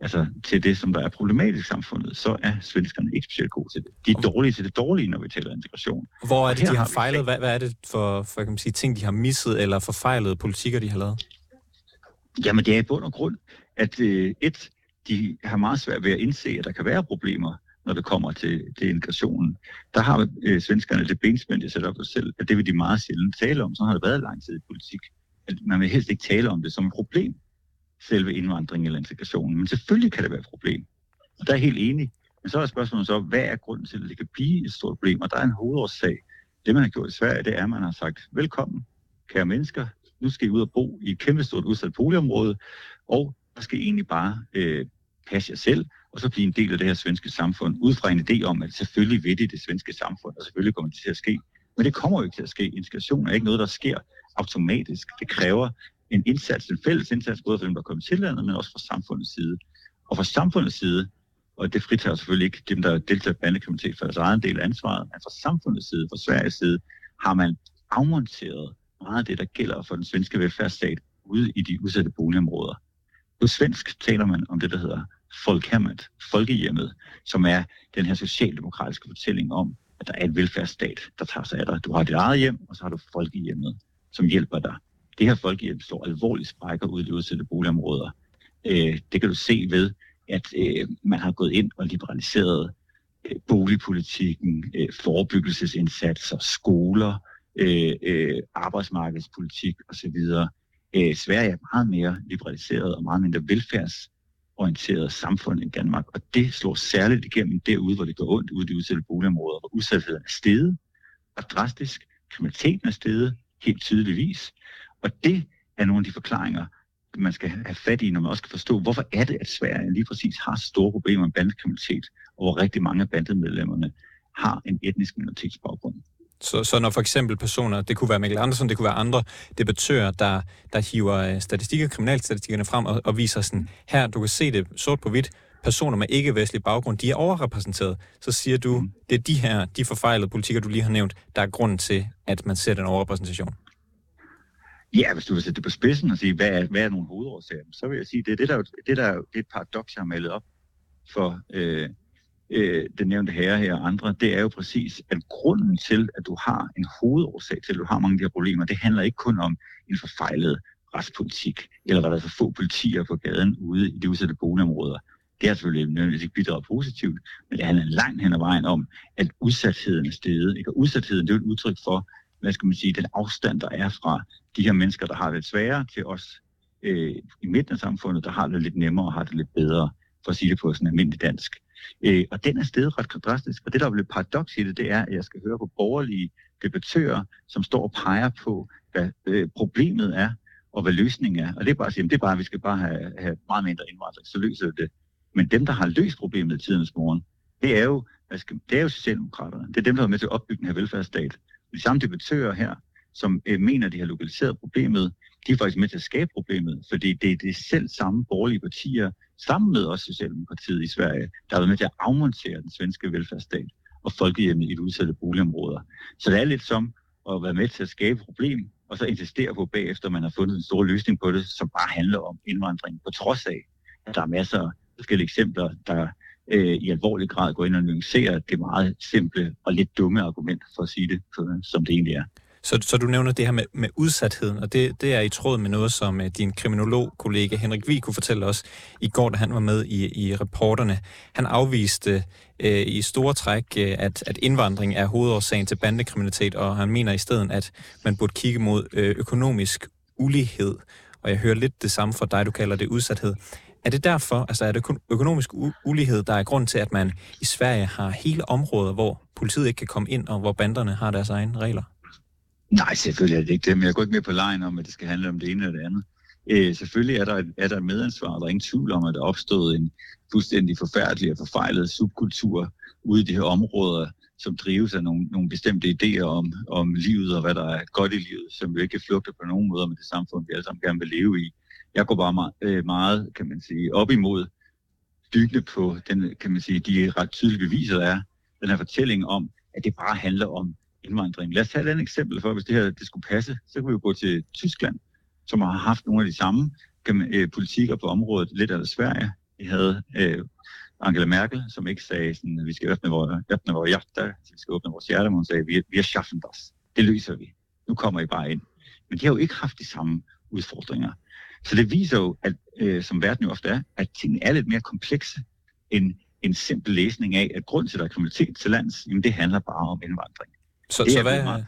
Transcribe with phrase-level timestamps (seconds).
[0.00, 3.68] altså til det, som der er problematisk i samfundet, så er svenskerne ikke specielt gode
[3.74, 3.90] til det.
[4.06, 6.06] De er dårlige til det dårlige, når vi taler integration.
[6.26, 7.24] Hvor er det, de har fejlet?
[7.24, 10.36] Hvad, hvad er det for, for kan man sige, ting, de har misset, eller forfejlede
[10.36, 11.26] politikker, de har lavet?
[12.44, 13.36] Jamen, det er i bund og grund,
[13.76, 14.70] at øh, et,
[15.08, 17.54] de har meget svært ved at indse, at der kan være problemer,
[17.86, 19.56] når det kommer til, til integrationen.
[19.94, 22.72] Der har øh, svenskerne det benspænd, jeg sætter op for selv, at det vil de
[22.72, 23.74] meget sjældent tale om.
[23.74, 25.00] Så har det været lang tid i politik.
[25.52, 27.34] At man vil helst ikke tale om det som et problem,
[28.08, 29.56] selve indvandringen eller integrationen.
[29.56, 30.86] Men selvfølgelig kan det være et problem.
[31.40, 32.12] Og der er jeg helt enig.
[32.42, 34.98] Men så er spørgsmålet så, hvad er grunden til, at det kan blive et stort
[34.98, 35.20] problem?
[35.20, 36.18] Og der er en hovedårsag.
[36.66, 38.86] Det, man har gjort i Sverige, det er, at man har sagt, velkommen,
[39.28, 39.86] kære mennesker,
[40.20, 42.56] nu skal I ud og bo i et kæmpe stort udsat boligområde,
[43.08, 44.86] og der skal I egentlig bare øh,
[45.30, 48.10] passe jer selv, og så blive en del af det her svenske samfund, ud fra
[48.10, 51.10] en idé om, at selvfølgelig vil det det svenske samfund, og selvfølgelig kommer det til
[51.10, 51.38] at ske.
[51.76, 52.68] Men det kommer jo ikke til at ske.
[52.68, 53.98] Integration er ikke noget, der sker
[54.36, 55.08] automatisk.
[55.20, 55.70] Det kræver
[56.10, 58.78] en indsats, en fælles indsats, både for dem, der kommer til landet, men også fra
[58.78, 59.58] samfundets side.
[60.10, 61.08] Og fra samfundets side,
[61.56, 64.64] og det fritager selvfølgelig ikke dem, der deltager i bandekriminalitet for deres egen del af
[64.64, 66.78] ansvaret, men fra samfundets side, fra Sveriges side,
[67.24, 67.56] har man
[67.90, 72.74] afmonteret meget af det, der gælder for den svenske velfærdsstat ude i de udsatte boligområder.
[73.40, 75.04] På svensk taler man om det, der hedder
[75.44, 81.24] folkhemmet, folkehjemmet, som er den her socialdemokratiske fortælling om, at der er et velfærdsstat, der
[81.24, 81.84] tager sig af dig.
[81.84, 83.78] Du har dit eget hjem, og så har du folkehjemmet,
[84.12, 84.74] som hjælper dig.
[85.18, 88.10] Det her folkehjælp står alvorligt sprækker ud i de udsatte boligområder.
[88.66, 89.90] Øh, det kan du se ved,
[90.28, 92.70] at øh, man har gået ind og liberaliseret
[93.24, 97.18] øh, boligpolitikken, øh, forebyggelsesindsatser, skoler,
[97.56, 100.16] øh, øh, arbejdsmarkedspolitik osv.
[100.94, 106.54] Øh, Sverige er meget mere liberaliseret og meget mindre velfærdsorienteret samfund end Danmark, og det
[106.54, 110.22] slår særligt igennem derude, hvor det går ondt ude i de udsatte boligområder, hvor udsatheden
[110.22, 110.78] er steget
[111.36, 114.52] og drastisk, kriminaliteten er steget helt tydeligvis,
[115.02, 115.44] og det
[115.78, 116.66] er nogle af de forklaringer,
[117.18, 119.92] man skal have fat i, når man også skal forstå, hvorfor er det, at Sverige
[119.92, 123.92] lige præcis har store problemer med bandekriminalitet, og hvor rigtig mange af bandemedlemmerne
[124.36, 125.94] har en etnisk minoritetsbaggrund.
[126.40, 129.22] Så, så når for eksempel personer, det kunne være Mikkel Andersen, det kunne være andre
[129.58, 130.40] debattører, der,
[130.72, 134.66] der hiver øh, statistikker, kriminalstatistikkerne frem og, og viser sådan, her, du kan se det
[134.76, 135.30] sort på hvidt,
[135.64, 137.96] personer med ikke-vestlig baggrund, de er overrepræsenteret.
[138.20, 138.92] Så siger du, mm.
[139.10, 142.06] det er de her, de forfejlede politikker, du lige har nævnt, der er grunden til,
[142.26, 143.54] at man ser den overrepræsentation.
[144.96, 147.06] Ja, hvis du vil sætte det på spidsen og sige, hvad er, hvad er nogle
[147.06, 149.96] hovedårsager, så vil jeg sige, det er det, der, det der det er et paradoks,
[149.96, 150.42] jeg har malet op
[151.12, 151.88] for øh,
[152.50, 156.26] øh, den nævnte herre her og andre, det er jo præcis, at grunden til, at
[156.26, 159.02] du har en hovedårsag til, at du har mange af de her problemer, det handler
[159.02, 159.56] ikke kun om
[159.90, 160.58] en forfejlet
[160.94, 164.98] retspolitik, eller der er for få politier på gaden ude i de udsatte boligområder.
[165.42, 167.20] Det har selvfølgelig nødvendigvis ikke bidraget positivt,
[167.50, 170.56] men det handler langt hen ad vejen om, at udsatheden er steget.
[170.58, 170.70] Ikke?
[170.70, 172.08] Og udsatheden det er et udtryk for,
[172.40, 174.22] hvad skal man sige, den afstand, der er fra
[174.56, 176.40] de her mennesker, der har det sværere, til os
[176.82, 179.90] øh, i midten af samfundet, der har det lidt nemmere og har det lidt bedre,
[180.24, 181.56] for at sige det på sådan almindelig dansk.
[182.04, 184.76] Øh, og den er stedet ret drastisk, og det der er blevet paradoks i det,
[184.76, 186.30] det er, at jeg skal høre på borgerlige
[186.62, 190.30] debattører, som står og peger på, hvad øh, problemet er,
[190.72, 191.54] og hvad løsningen er.
[191.56, 193.36] Og det er bare at sige, det er bare, at vi skal bare have, have
[193.48, 194.90] meget mindre indvandring, så løser det.
[195.34, 197.24] Men dem, der har løst problemet i tidens morgen,
[197.62, 198.04] det er jo,
[198.36, 199.68] skal, det er jo Socialdemokraterne.
[199.68, 201.38] Det er dem, der har med til at opbygge den her velfærdsstat.
[201.72, 202.74] De samme debattører her,
[203.14, 205.12] som øh, mener, de har lokaliseret problemet,
[205.46, 208.60] de er faktisk med til at skabe problemet, fordi det er det selv samme borgerlige
[208.60, 209.10] partier,
[209.46, 213.12] sammen med også Socialdemokratiet i Sverige, der har været med til at afmontere den svenske
[213.12, 213.66] velfærdsstat
[214.04, 215.80] og folkehjemmet i de udsatte boligområder.
[216.18, 216.94] Så det er lidt som
[217.30, 220.22] at være med til at skabe et problem, og så insistere på bagefter, at man
[220.22, 223.60] har fundet en stor løsning på det, som bare handler om indvandring, på trods af,
[224.06, 226.08] at der er masser af forskellige eksempler, der
[226.48, 230.62] øh, i alvorlig grad går ind og nuancerer det meget simple og lidt dumme argument,
[230.76, 231.22] for at sige det,
[231.62, 232.24] som det egentlig er.
[232.64, 235.58] Så, så du nævner det her med, med udsatheden, og det, det er i tråd
[235.58, 238.62] med noget, som uh, din kriminolog-kollega Henrik Vig kunne fortælle os
[239.00, 240.98] i går, da han var med i, i reporterne.
[241.32, 242.24] Han afviste
[242.64, 247.12] uh, i store træk, uh, at, at indvandring er hovedårsagen til bandekriminalitet, og han mener
[247.12, 247.70] i stedet, at
[248.04, 250.74] man burde kigge mod uh, økonomisk ulighed.
[251.22, 253.34] Og jeg hører lidt det samme fra dig, du kalder det udsathed.
[253.84, 255.50] Er det derfor, altså er det økonomisk
[255.86, 259.78] ulighed, der er grund til, at man i Sverige har hele områder, hvor politiet ikke
[259.78, 261.82] kan komme ind, og hvor banderne har deres egne regler?
[262.70, 264.84] Nej, selvfølgelig er det ikke det, men jeg går ikke med på lejen om, at
[264.84, 266.04] det skal handle om det ene eller det andet.
[266.50, 269.14] Øh, selvfølgelig er der, et, er der et medansvar, der er ingen tvivl om, at
[269.14, 269.90] der er opstået en
[270.32, 272.72] fuldstændig forfærdelig og forfejlet subkultur
[273.04, 274.06] ude i de her områder,
[274.38, 278.12] som drives af nogle, nogle bestemte idéer om, om livet og hvad der er godt
[278.12, 280.80] i livet, som jo ikke flugter på nogen måder med det samfund, vi alle sammen
[280.80, 281.54] gerne vil leve i.
[281.94, 284.46] Jeg går bare meget, øh, meget kan man sige, op imod
[285.32, 288.20] byggende på den, kan man sige, de ret tydelige beviser, der er,
[288.60, 290.74] den her fortælling om, at det bare handler om
[291.04, 291.54] indvandring.
[291.54, 293.58] Lad os tage et andet eksempel for, hvis det her det skulle passe.
[293.66, 294.98] Så kan vi jo gå til Tyskland,
[295.46, 296.70] som har haft nogle af de samme
[297.04, 299.32] kan man, øh, politikker på området, lidt af Sverige.
[299.58, 300.44] Vi havde øh,
[301.00, 304.58] Angela Merkel, som ikke sagde, sådan, at vi skal åbne vores, åbne vores hjerte, vi
[304.58, 306.74] skal åbne vores hjerte, men hun sagde, vi, vi er schaffen das.
[306.96, 307.52] Det løser vi.
[307.88, 308.60] Nu kommer I bare ind.
[309.10, 311.12] Men de har jo ikke haft de samme udfordringer.
[311.64, 314.68] Så det viser jo, at, øh, som verden jo ofte er, at tingene er lidt
[314.68, 315.40] mere komplekse
[315.90, 319.22] end en simpel læsning af, at grund til, at der er kriminalitet til lands, jamen
[319.22, 320.52] det handler bare om indvandring.
[320.90, 321.44] Så, det, er så hvad...
[321.44, 321.66] meget,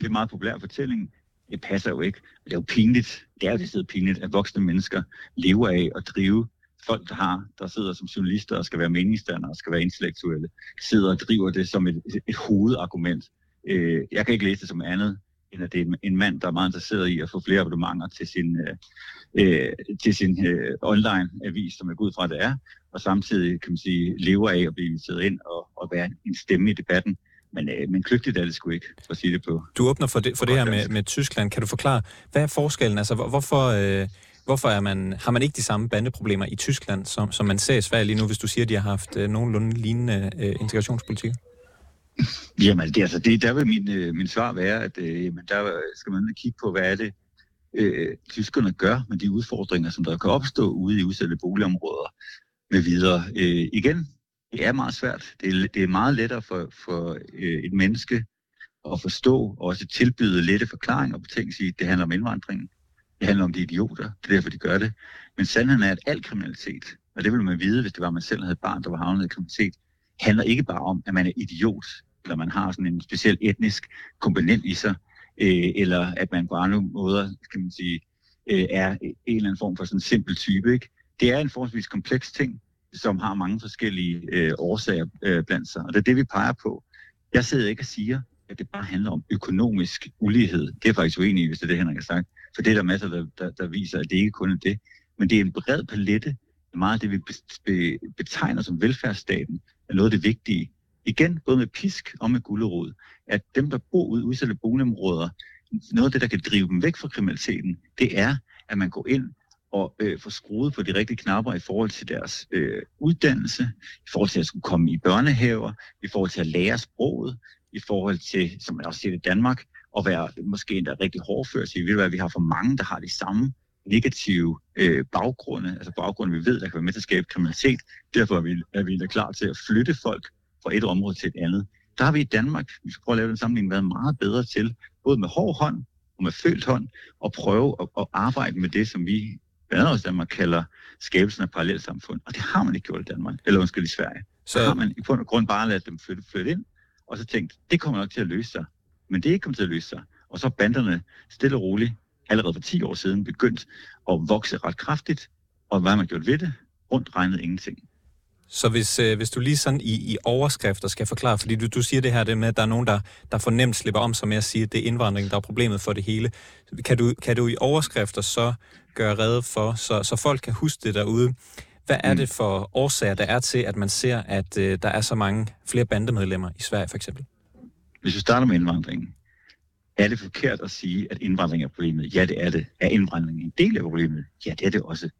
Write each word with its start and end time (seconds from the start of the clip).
det 0.00 0.06
er 0.06 0.10
meget 0.10 0.30
populær 0.30 0.58
fortælling. 0.58 1.12
Det 1.50 1.60
passer 1.60 1.90
jo 1.90 2.00
ikke. 2.00 2.20
Det 2.44 2.52
er 2.52 2.56
jo 2.56 2.64
pinligt. 2.68 3.26
Det 3.40 3.48
er 3.48 3.52
jo 3.52 3.58
det 3.58 3.86
pinligt, 3.86 4.18
at 4.18 4.32
voksne 4.32 4.62
mennesker 4.62 5.02
lever 5.36 5.68
af 5.68 5.90
at 5.96 6.08
drive 6.16 6.48
folk, 6.86 7.08
der 7.08 7.14
har, 7.14 7.46
der 7.58 7.66
sidder 7.66 7.92
som 7.92 8.06
journalister 8.06 8.56
og 8.56 8.64
skal 8.64 8.78
være 8.78 8.90
meningsdannere 8.90 9.50
og 9.50 9.56
skal 9.56 9.72
være 9.72 9.82
intellektuelle, 9.82 10.48
sidder 10.80 11.10
og 11.10 11.20
driver 11.20 11.50
det 11.50 11.68
som 11.68 11.86
et, 11.86 12.02
et 12.28 12.36
hovedargument. 12.36 13.24
Øh, 13.68 14.02
jeg 14.12 14.26
kan 14.26 14.32
ikke 14.32 14.44
læse 14.44 14.60
det 14.60 14.68
som 14.68 14.82
andet, 14.82 15.18
end 15.52 15.62
at 15.62 15.72
det 15.72 15.80
er 15.80 15.94
en 16.02 16.16
mand, 16.16 16.40
der 16.40 16.48
er 16.48 16.52
meget 16.52 16.68
interesseret 16.68 17.08
i 17.08 17.20
at 17.20 17.30
få 17.30 17.40
flere 17.40 17.60
abonnementer 17.60 18.08
til 18.08 18.26
sin, 18.26 18.56
øh, 18.56 18.76
øh, 19.34 19.72
til 20.02 20.14
sin 20.14 20.46
øh, 20.46 20.74
online-avis, 20.82 21.74
som 21.78 21.88
er 21.88 21.94
gået 21.94 22.14
fra, 22.14 22.26
det 22.26 22.42
er, 22.42 22.56
og 22.92 23.00
samtidig 23.00 23.60
kan 23.60 23.72
man 23.72 23.78
sige, 23.78 24.14
lever 24.18 24.50
af 24.50 24.58
at 24.58 24.74
blive 24.74 24.86
inviteret 24.86 25.22
ind 25.22 25.40
og, 25.46 25.68
og 25.76 25.88
være 25.92 26.10
en 26.26 26.34
stemme 26.34 26.70
i 26.70 26.74
debatten. 26.74 27.16
Men, 27.52 27.68
øh, 27.68 27.88
men 27.88 28.02
kløgtigt 28.02 28.38
er 28.38 28.44
det 28.44 28.54
sgu 28.54 28.70
ikke, 28.70 28.86
for 29.06 29.10
at 29.10 29.16
sige 29.16 29.32
det 29.32 29.44
på. 29.44 29.62
Du 29.78 29.88
åbner 29.88 30.06
for 30.06 30.20
det, 30.20 30.38
for 30.38 30.44
det 30.44 30.54
her 30.54 30.64
med, 30.64 30.88
med 30.88 31.02
Tyskland. 31.02 31.50
Kan 31.50 31.60
du 31.60 31.66
forklare, 31.66 32.02
hvad 32.32 32.42
er 32.42 32.46
forskellen? 32.46 32.98
Altså, 32.98 33.14
hvorfor, 33.14 33.64
øh, 33.66 34.08
hvorfor 34.44 34.68
er 34.68 34.80
man, 34.80 35.14
har 35.20 35.30
man 35.30 35.42
ikke 35.42 35.56
de 35.56 35.62
samme 35.62 35.88
bandeproblemer 35.88 36.46
i 36.48 36.56
Tyskland, 36.56 37.06
som, 37.06 37.32
som 37.32 37.46
man 37.46 37.58
ser 37.58 37.76
i 37.76 37.82
Sverige 37.82 38.04
lige 38.04 38.16
nu, 38.16 38.26
hvis 38.26 38.38
du 38.38 38.46
siger, 38.46 38.64
at 38.64 38.68
de 38.68 38.74
har 38.74 38.90
haft 38.90 39.16
øh, 39.16 39.30
nogenlunde 39.30 39.76
lignende 39.76 40.30
øh, 40.38 40.54
integrationspolitik? 40.60 41.32
Jamen, 42.62 42.88
det, 42.88 43.02
altså, 43.02 43.18
det, 43.18 43.42
der 43.42 43.52
vil 43.52 43.66
min, 43.66 43.90
øh, 43.90 44.14
min 44.14 44.28
svar 44.28 44.52
være, 44.52 44.84
at 44.84 44.98
øh, 44.98 45.24
jamen, 45.24 45.44
der 45.48 45.80
skal 45.94 46.12
man 46.12 46.34
kigge 46.36 46.56
på, 46.62 46.70
hvad 46.70 46.92
er 46.92 46.96
det, 46.96 47.14
øh, 47.74 48.16
tyskerne 48.30 48.72
gør 48.72 49.00
med 49.08 49.16
de 49.16 49.30
udfordringer, 49.30 49.90
som 49.90 50.04
der 50.04 50.18
kan 50.18 50.30
opstå 50.30 50.70
ude 50.70 51.00
i 51.00 51.04
udsatte 51.04 51.36
boligområder 51.36 52.14
med 52.70 52.82
videre. 52.82 53.24
Øh, 53.36 53.68
igen, 53.72 54.06
det 54.52 54.66
er 54.66 54.72
meget 54.72 54.94
svært. 54.94 55.34
Det 55.40 55.48
er, 55.48 55.68
det 55.74 55.82
er 55.82 55.88
meget 55.88 56.14
lettere 56.14 56.42
for, 56.42 56.68
for 56.84 57.18
øh, 57.32 57.64
et 57.64 57.72
menneske 57.72 58.24
at 58.92 59.00
forstå 59.00 59.36
og 59.36 59.60
også 59.60 59.86
tilbyde 59.86 60.42
lette 60.42 60.66
forklaringer 60.66 61.18
på 61.18 61.24
ting. 61.34 61.54
Sige, 61.54 61.74
det 61.78 61.86
handler 61.86 62.04
om 62.04 62.12
indvandringen. 62.12 62.68
Det 63.20 63.26
handler 63.26 63.44
om 63.44 63.52
de 63.52 63.60
idioter. 63.60 64.10
Det 64.22 64.30
er 64.30 64.34
derfor, 64.34 64.50
de 64.50 64.58
gør 64.58 64.78
det. 64.78 64.92
Men 65.36 65.46
sandheden 65.46 65.82
er, 65.82 65.90
at 65.90 65.98
al 66.06 66.22
kriminalitet, 66.22 66.84
og 67.16 67.24
det 67.24 67.32
vil 67.32 67.42
man 67.42 67.58
vide, 67.58 67.82
hvis 67.82 67.92
det 67.92 68.00
var, 68.00 68.06
at 68.06 68.12
man 68.12 68.22
selv 68.22 68.40
havde 68.40 68.52
et 68.52 68.60
barn, 68.60 68.82
der 68.82 68.90
var 68.90 68.96
havnet 68.96 69.24
i 69.24 69.28
kriminalitet, 69.28 69.74
handler 70.20 70.44
ikke 70.44 70.62
bare 70.62 70.80
om, 70.80 71.02
at 71.06 71.14
man 71.14 71.26
er 71.26 71.32
idiot, 71.36 71.86
eller 72.26 72.36
man 72.36 72.50
har 72.50 72.72
sådan 72.72 72.86
en 72.86 73.00
speciel 73.00 73.38
etnisk 73.40 73.86
komponent 74.18 74.64
i 74.64 74.74
sig, 74.74 74.94
øh, 75.40 75.72
eller 75.76 76.12
at 76.16 76.32
man 76.32 76.48
på 76.48 76.54
andre 76.54 76.82
måder, 76.82 77.34
kan 77.52 77.60
man 77.60 77.70
sige, 77.70 78.00
øh, 78.50 78.66
er 78.70 78.96
en 79.02 79.16
eller 79.26 79.48
anden 79.48 79.58
form 79.58 79.76
for 79.76 79.84
sådan 79.84 79.96
en 79.96 80.00
simpel 80.00 80.36
type. 80.36 80.72
Ikke? 80.72 80.88
Det 81.20 81.32
er 81.32 81.38
en 81.38 81.50
forholdsvis 81.50 81.86
kompleks 81.86 82.32
ting, 82.32 82.60
som 82.92 83.18
har 83.18 83.34
mange 83.34 83.60
forskellige 83.60 84.20
øh, 84.32 84.52
årsager 84.58 85.06
øh, 85.22 85.44
blandt 85.44 85.68
sig. 85.68 85.82
Og 85.82 85.92
det 85.92 85.98
er 85.98 86.02
det, 86.02 86.16
vi 86.16 86.24
peger 86.24 86.52
på. 86.62 86.84
Jeg 87.34 87.44
sidder 87.44 87.68
ikke 87.68 87.82
og 87.82 87.86
siger, 87.86 88.20
at 88.48 88.58
det 88.58 88.68
bare 88.68 88.84
handler 88.84 89.10
om 89.10 89.24
økonomisk 89.30 90.08
ulighed. 90.18 90.72
Det 90.82 90.88
er 90.88 90.92
faktisk 90.92 91.18
uenig 91.18 91.44
i, 91.44 91.46
hvis 91.46 91.58
det 91.58 91.64
er 91.64 91.68
det, 91.68 91.78
Henrik 91.78 91.96
har 91.96 92.02
sagt. 92.02 92.28
For 92.54 92.62
det 92.62 92.70
er 92.70 92.74
der 92.74 92.82
masser, 92.82 93.08
der, 93.08 93.26
der, 93.38 93.50
der 93.50 93.66
viser, 93.66 93.98
at 93.98 94.10
det 94.10 94.16
ikke 94.16 94.30
kun 94.30 94.50
er 94.50 94.56
det. 94.56 94.80
Men 95.18 95.30
det 95.30 95.36
er 95.36 95.40
en 95.40 95.52
bred 95.52 95.84
palette. 95.84 96.36
Meget 96.74 96.94
af 96.94 97.00
det, 97.00 97.10
vi 97.10 97.98
betegner 98.16 98.62
som 98.62 98.80
velfærdsstaten, 98.80 99.60
er 99.88 99.94
noget 99.94 100.12
af 100.12 100.18
det 100.20 100.28
vigtige. 100.28 100.70
Igen, 101.06 101.40
både 101.46 101.56
med 101.56 101.66
pisk 101.66 102.14
og 102.20 102.30
med 102.30 102.40
gulderod. 102.40 102.92
At 103.26 103.42
dem, 103.54 103.70
der 103.70 103.78
bor 103.78 104.06
ude 104.06 104.22
i 104.22 104.24
udsatte 104.24 104.54
boligområder, 104.54 105.28
noget 105.92 106.06
af 106.06 106.12
det, 106.12 106.20
der 106.20 106.28
kan 106.28 106.40
drive 106.50 106.68
dem 106.68 106.82
væk 106.82 106.96
fra 106.96 107.08
kriminaliteten, 107.08 107.78
det 107.98 108.18
er, 108.18 108.36
at 108.68 108.78
man 108.78 108.90
går 108.90 109.06
ind 109.08 109.30
og 109.72 109.94
øh, 109.98 110.20
få 110.20 110.30
skruet 110.30 110.74
på 110.74 110.82
de 110.82 110.94
rigtige 110.94 111.16
knapper 111.16 111.54
i 111.54 111.58
forhold 111.58 111.90
til 111.90 112.08
deres 112.08 112.46
øh, 112.50 112.82
uddannelse, 112.98 113.62
i 114.06 114.08
forhold 114.12 114.30
til 114.30 114.40
at 114.40 114.46
skulle 114.46 114.62
komme 114.62 114.90
i 114.90 114.98
børnehaver, 114.98 115.72
i 116.02 116.08
forhold 116.08 116.30
til 116.30 116.40
at 116.40 116.46
lære 116.46 116.78
sproget, 116.78 117.38
i 117.72 117.80
forhold 117.86 118.18
til, 118.18 118.56
som 118.60 118.76
man 118.76 118.86
også 118.86 119.00
siger 119.00 119.14
i 119.14 119.18
Danmark, 119.18 119.64
at 119.98 120.04
være 120.06 120.28
måske 120.44 120.74
endda 120.74 120.94
rigtig 121.00 121.20
hårdført. 121.20 121.68
Så 121.68 121.74
vi 121.78 121.92
ved, 121.92 122.02
at 122.02 122.12
vi 122.12 122.18
har 122.18 122.28
for 122.28 122.40
mange, 122.40 122.76
der 122.76 122.84
har 122.84 122.98
de 122.98 123.16
samme 123.18 123.52
negative 123.86 124.58
øh, 124.76 125.04
baggrunde, 125.12 125.70
altså 125.70 125.92
baggrunde, 125.96 126.38
vi 126.38 126.46
ved, 126.46 126.60
der 126.60 126.68
kan 126.68 126.74
være 126.74 126.82
med 126.82 126.92
til 126.92 126.98
at 126.98 127.02
skabe 127.02 127.26
kriminalitet. 127.30 127.80
Derfor 128.14 128.36
er 128.36 128.40
vi, 128.40 128.62
er 128.72 128.82
vi 128.82 128.92
endda 128.92 129.06
klar 129.06 129.32
til 129.32 129.46
at 129.48 129.56
flytte 129.66 129.94
folk 130.02 130.26
fra 130.66 130.74
et 130.76 130.84
område 130.84 131.14
til 131.14 131.28
et 131.28 131.42
andet. 131.44 131.66
Der 131.98 132.04
har 132.04 132.12
vi 132.12 132.20
i 132.20 132.24
Danmark, 132.24 132.70
vi 132.84 132.90
skal 132.90 133.02
prøve 133.04 133.14
at 133.14 133.16
lave 133.16 133.28
den 133.28 133.36
sammenligning, 133.36 133.70
været 133.70 133.84
meget 133.84 134.18
bedre 134.18 134.44
til, 134.44 134.74
både 135.04 135.18
med 135.18 135.28
hård 135.28 135.56
hånd 135.58 135.84
og 136.18 136.24
med 136.24 136.32
følt 136.32 136.64
hånd, 136.64 136.88
at 137.24 137.32
prøve 137.32 137.76
at, 137.80 137.88
at 137.98 138.06
arbejde 138.12 138.60
med 138.60 138.68
det, 138.68 138.88
som 138.88 139.06
vi 139.06 139.38
blandt 139.68 139.88
andet 139.88 140.04
Danmark, 140.04 140.28
kalder 140.28 140.64
skabelsen 141.00 141.42
af 141.42 141.50
parallelsamfund. 141.50 142.20
Og 142.26 142.34
det 142.34 142.42
har 142.42 142.62
man 142.62 142.74
ikke 142.74 142.86
gjort 142.86 143.00
i 143.00 143.04
Danmark, 143.04 143.38
eller 143.46 143.60
undskyld 143.60 143.84
i 143.84 143.88
Sverige. 143.88 144.24
Så 144.46 144.64
har 144.64 144.74
man 144.74 144.94
i 144.96 145.00
bund 145.06 145.20
og 145.20 145.26
grund 145.26 145.48
bare 145.48 145.68
ladet 145.68 145.86
dem 145.86 145.98
flytte, 145.98 146.22
flytte 146.30 146.50
ind, 146.50 146.64
og 147.06 147.18
så 147.18 147.24
tænkt, 147.24 147.52
det 147.70 147.80
kommer 147.80 148.00
nok 148.00 148.10
til 148.10 148.20
at 148.20 148.26
løse 148.26 148.50
sig. 148.50 148.64
Men 149.10 149.22
det 149.22 149.28
er 149.28 149.32
ikke 149.32 149.44
kommet 149.44 149.56
til 149.56 149.64
at 149.64 149.70
løse 149.70 149.88
sig. 149.88 150.02
Og 150.30 150.38
så 150.38 150.50
banderne 150.50 151.02
stille 151.30 151.56
og 151.56 151.62
roligt, 151.62 151.92
allerede 152.28 152.54
for 152.54 152.60
10 152.60 152.82
år 152.82 152.94
siden, 152.94 153.24
begyndt 153.24 153.66
at 154.10 154.18
vokse 154.28 154.56
ret 154.56 154.76
kraftigt. 154.76 155.30
Og 155.70 155.80
hvad 155.80 155.96
man 155.96 156.06
gjort 156.06 156.26
ved 156.26 156.38
det? 156.38 156.52
Rundt 156.92 157.16
regnet 157.16 157.40
ingenting. 157.40 157.78
Så 158.48 158.68
hvis, 158.68 158.98
øh, 158.98 159.16
hvis 159.16 159.30
du 159.30 159.40
lige 159.40 159.56
sådan 159.56 159.80
i, 159.80 160.12
i 160.12 160.16
overskrifter 160.24 160.88
skal 160.88 161.06
forklare, 161.06 161.38
fordi 161.38 161.56
du, 161.56 161.66
du 161.66 161.82
siger 161.82 162.00
det 162.00 162.12
her 162.12 162.24
det 162.24 162.38
med, 162.38 162.48
at 162.48 162.56
der 162.56 162.62
er 162.62 162.66
nogen, 162.66 162.86
der, 162.86 163.00
der 163.32 163.38
for 163.38 163.50
nemt 163.50 163.76
slipper 163.76 164.00
om 164.00 164.14
sig 164.14 164.28
med 164.28 164.36
at 164.36 164.44
sige, 164.44 164.62
at 164.62 164.72
det 164.72 164.80
er 164.80 164.84
indvandring, 164.84 165.30
der 165.30 165.36
er 165.36 165.40
problemet 165.40 165.80
for 165.80 165.92
det 165.92 166.04
hele. 166.04 166.30
Kan 166.84 166.98
du, 166.98 167.14
kan 167.22 167.36
du 167.36 167.48
i 167.48 167.56
overskrifter 167.60 168.22
så 168.22 168.54
gøre 168.94 169.18
redde 169.18 169.42
for, 169.42 169.74
så, 169.74 170.02
så 170.02 170.16
folk 170.16 170.40
kan 170.40 170.52
huske 170.52 170.80
det 170.82 170.94
derude? 170.94 171.34
Hvad 171.86 172.00
er 172.04 172.12
mm. 172.12 172.18
det 172.18 172.28
for 172.28 172.70
årsager, 172.76 173.14
der 173.14 173.24
er 173.24 173.40
til, 173.40 173.58
at 173.58 173.76
man 173.76 173.88
ser, 173.88 174.22
at 174.22 174.58
øh, 174.58 174.78
der 174.82 174.88
er 174.88 175.00
så 175.00 175.14
mange 175.14 175.46
flere 175.66 175.84
bandemedlemmer 175.86 176.50
i 176.58 176.62
Sverige 176.62 176.88
for 176.88 176.96
eksempel? 176.96 177.24
Hvis 178.02 178.14
vi 178.14 178.20
starter 178.20 178.46
med 178.46 178.54
indvandringen, 178.54 179.14
er 179.96 180.08
det 180.08 180.18
forkert 180.18 180.60
at 180.60 180.70
sige, 180.70 181.08
at 181.10 181.18
indvandring 181.20 181.62
er 181.62 181.68
problemet? 181.68 182.14
Ja, 182.14 182.24
det 182.24 182.44
er 182.44 182.50
det. 182.50 182.66
Er 182.80 182.88
indvandring 182.88 183.40
en 183.40 183.52
del 183.58 183.76
af 183.76 183.82
problemet? 183.82 184.24
Ja, 184.46 184.50
det 184.50 184.66
er 184.66 184.70
det 184.70 184.82
også. 184.82 185.10